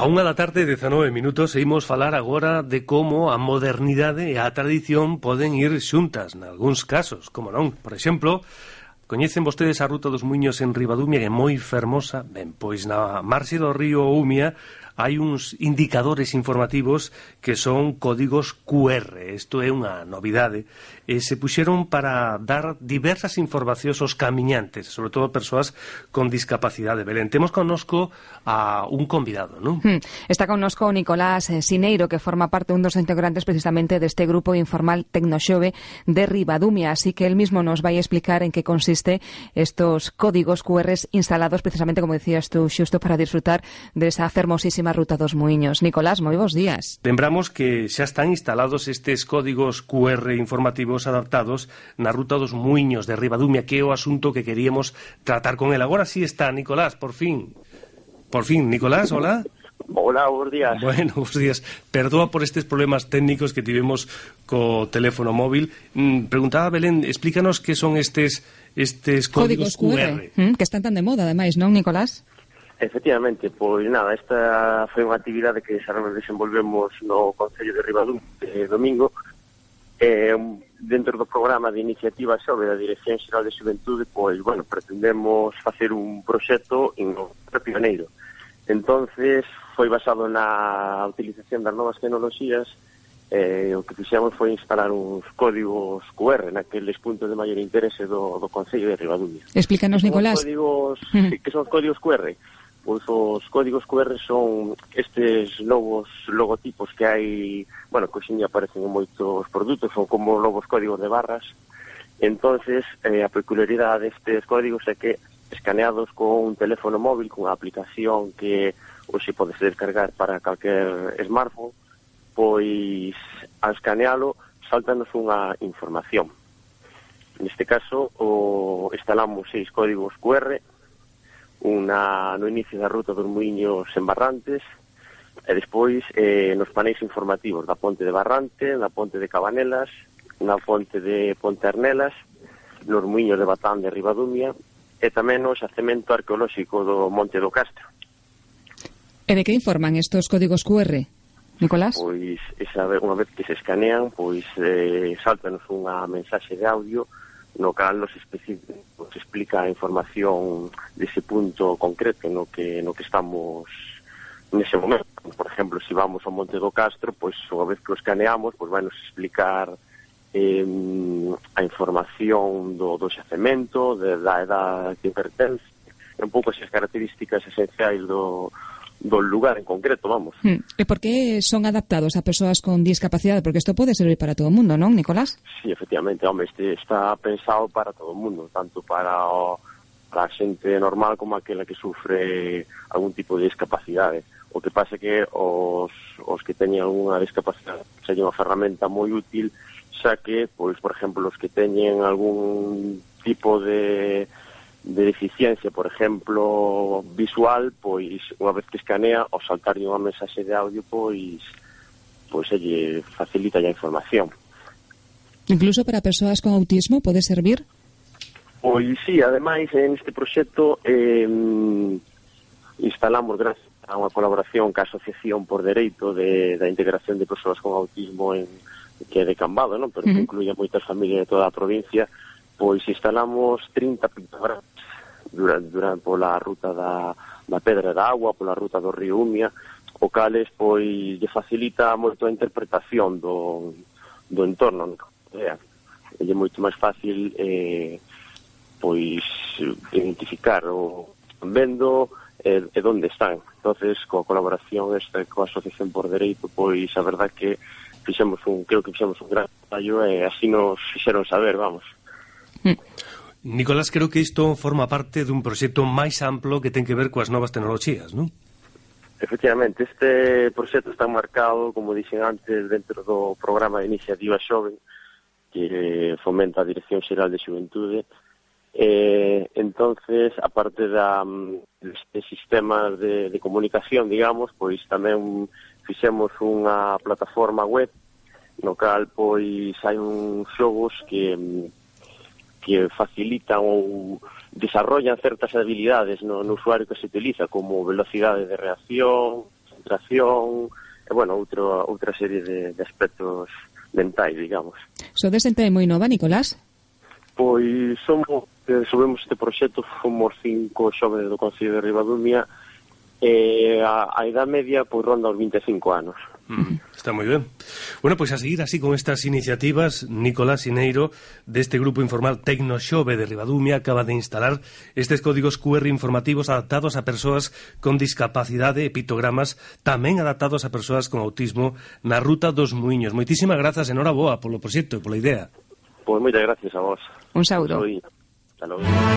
[0.00, 4.48] A unha da tarde, 19 minutos, seguimos falar agora de como a modernidade e a
[4.48, 7.76] tradición poden ir xuntas, nalgúns casos, como non.
[7.76, 8.40] Por exemplo,
[9.04, 12.24] coñecen vostedes a Ruta dos Muños en Ribadumia, que é moi fermosa?
[12.24, 14.56] Ben, pois na marxe do río Umia
[15.00, 19.16] hai uns indicadores informativos que son códigos QR.
[19.32, 20.68] Isto é unha novidade.
[21.08, 25.72] E se puxeron para dar diversas informacións aos camiñantes, sobre todo persoas
[26.12, 27.02] con discapacidade.
[27.08, 28.12] Belén, temos conosco
[28.44, 29.80] a un convidado, non?
[29.80, 30.04] Hmm.
[30.28, 34.52] Está connosco o Nicolás eh, Sineiro, que forma parte un dos integrantes precisamente deste grupo
[34.54, 35.72] informal Tecnoxove
[36.06, 36.92] de Ribadumia.
[36.92, 39.24] Así que él mismo nos vai explicar en que consiste
[39.56, 43.62] estos códigos QR instalados precisamente, como decías tú, Xusto, para disfrutar
[43.94, 45.86] de esa fermosísima na Ruta dos Muiños.
[45.86, 46.98] Nicolás, moi bons días.
[47.06, 53.14] Lembramos que xa están instalados estes códigos QR informativos adaptados na Ruta dos Muiños de
[53.14, 55.78] Ribadumia, que é o asunto que queríamos tratar con el.
[55.78, 57.54] Agora sí está, Nicolás, por fin.
[58.34, 59.46] Por fin, Nicolás, hola.
[59.94, 60.74] Hola, bons días.
[60.82, 61.62] Bueno, bons días.
[61.94, 64.10] Perdoa por estes problemas técnicos que tivemos
[64.42, 65.70] co teléfono móvil.
[65.94, 68.42] Mm, preguntaba Belén, explícanos que son estes
[68.74, 70.50] estes códigos, códigos QR, QR.
[70.50, 72.26] Mm, que están tan de moda, ademais, non, Nicolás?
[72.80, 78.64] Efectivamente, pois nada, esta foi unha actividade que xa desenvolvemos no Concello de Ribadú eh,
[78.64, 79.12] domingo
[80.00, 80.32] eh,
[80.80, 85.92] dentro do programa de iniciativa sobre da Dirección Xeral de Xuventude pois, bueno, pretendemos facer
[85.92, 88.08] un proxecto innovador pioneiro
[88.70, 92.68] entonces foi basado na utilización das novas tecnoloxías,
[93.30, 98.38] eh, o que fixemos foi instalar uns códigos QR naqueles puntos de maior interese do,
[98.38, 99.42] do Concello de Ribadumia.
[99.54, 100.42] Explícanos, Nicolás.
[100.42, 101.00] Códigos.
[101.42, 102.30] Que son os códigos QR?
[102.84, 107.26] pois os códigos QR son estes novos logotipos que hai,
[107.92, 111.44] bueno, que hoxe aparecen en moitos produtos, son como novos códigos de barras.
[112.20, 115.20] Entonces, eh, a peculiaridade destes códigos é que
[115.50, 118.72] escaneados con un teléfono móvil, unha aplicación que
[119.10, 121.74] hoxe podes descargar para calquer smartphone,
[122.32, 123.16] pois
[123.60, 124.38] ao escanealo
[124.70, 126.30] saltanos unha información.
[127.40, 130.60] Neste caso, o, instalamos seis códigos QR
[131.60, 134.64] unha no inicio da ruta dos muiños en Barrantes,
[135.44, 139.88] e despois eh, nos paneis informativos da Ponte de Barrante, da Ponte de Cabanelas,
[140.40, 142.16] na Ponte de Ponte Arnelas,
[142.88, 144.56] nos muiños de Batán de Ribadumia,
[145.00, 147.88] e tamén no xacemento arqueolóxico do Monte do Castro.
[149.28, 151.08] E de que informan estos códigos QR,
[151.60, 151.96] Nicolás?
[151.96, 157.08] Pois, esa, unha vez que se escanean, pois eh, saltanos unha mensaxe de audio
[157.58, 158.10] no cal nos,
[158.98, 163.66] nos explica a información dese punto concreto no que no que estamos
[164.52, 165.06] nese momento.
[165.36, 168.54] Por exemplo, se si vamos ao Monte do Castro, pois unha vez que o escaneamos,
[168.58, 169.70] pois vai nos explicar
[170.34, 170.66] eh,
[171.54, 175.64] a información do, do xacemento, de, da edad que pertence,
[176.18, 178.52] un pouco as características esenciais do,
[179.00, 180.36] do lugar en concreto, vamos.
[180.44, 180.60] Hmm.
[180.76, 183.40] E por que son adaptados a persoas con discapacidade?
[183.40, 185.40] Porque isto pode servir para todo o mundo, non, Nicolás?
[185.64, 189.56] Sí, efectivamente, home, este está pensado para todo o mundo, tanto para o,
[190.12, 194.20] para a xente normal como aquela que sufre algún tipo de discapacidade.
[194.52, 199.54] O que pasa que os, os que teñen algunha discapacidade señen unha ferramenta moi útil,
[199.94, 204.26] xa que, pois, por exemplo, os que teñen algún tipo de
[204.82, 210.56] de deficiencia, por exemplo, visual, pois unha vez que escanea, ao saltar unha mensaxe de
[210.56, 211.44] audio, pois
[212.30, 214.30] pois elle facilita a información.
[215.50, 217.66] Incluso para persoas con autismo pode servir?
[218.62, 221.26] Pois sí, ademais, en este proxecto eh,
[222.78, 227.74] instalamos gracias a unha colaboración ca Asociación por Dereito de, da Integración de Persoas con
[227.74, 228.46] Autismo en,
[229.10, 229.90] que é de Cambado, non?
[229.90, 230.22] pero uh -huh.
[230.22, 232.06] incluía moitas familias de toda a provincia,
[232.60, 234.68] Pois instalamos 30 pictogramas
[235.32, 237.16] durante, durante pola ruta da,
[237.48, 239.48] da Pedra da Agua, pola ruta do río Umia,
[239.96, 243.72] o cales pois lle facilita moito a interpretación do,
[244.28, 244.96] do entorno
[245.32, 245.56] É.
[246.20, 247.96] É moito máis fácil eh,
[248.82, 249.22] pois
[249.92, 252.10] identificar o vendo
[252.44, 253.38] e, e onde están.
[253.56, 257.58] Entonces, coa colaboración esta coa Asociación por Dereito, pois a verdad que
[258.02, 261.84] fixemos un, creo que fixemos un gran traballo e así nos fixeron saber, vamos.
[263.42, 267.32] Nicolás, creo que isto forma parte dun proxecto máis amplo que ten que ver coas
[267.32, 268.28] novas tecnologías, non?
[269.20, 274.76] Efectivamente, este proxecto está marcado, como dixen antes, dentro do programa de iniciativa Xoven,
[275.52, 278.04] que fomenta a Dirección Xeral de Xuventude,
[278.72, 285.50] Eh, entonces, aparte da de sistemas de, de comunicación, digamos, pois tamén
[285.82, 287.90] fixemos unha plataforma web
[288.62, 291.34] no cal pois hai uns xogos que
[292.60, 294.20] que facilitan ou
[294.52, 300.68] desarrollan certas habilidades no, no usuario que se utiliza, como velocidade de reacción, concentración,
[301.08, 303.48] e, bueno, outro, outra serie de, de aspectos
[303.92, 304.76] mentais, digamos.
[305.16, 306.54] Sodes xente moi nova, Nicolás?
[307.34, 312.44] Pois somos, eh, soubemos este proxecto, fomos cinco xoves do Concello de Ribadumia,
[313.20, 316.16] e a, a edad media pois ronda os 25 anos.
[316.50, 316.82] Mm.
[316.98, 317.46] Está moi ben.
[318.02, 321.14] Bueno, pois a seguir así con estas iniciativas, Nicolás Sineiro,
[321.46, 324.58] deste grupo informal Tecnoxove de Ribadumia, acaba de instalar
[324.98, 331.06] estes códigos QR informativos adaptados a persoas con discapacidade e pictogramas tamén adaptados a persoas
[331.06, 333.14] con autismo na Ruta dos Muiños.
[333.14, 335.54] Moitísimas grazas, enhoraboa polo proxecto e pola idea.
[336.02, 336.98] Pois moitas gracias a vos.
[337.30, 337.78] Un saúdo.
[337.78, 338.82] Hasta logo.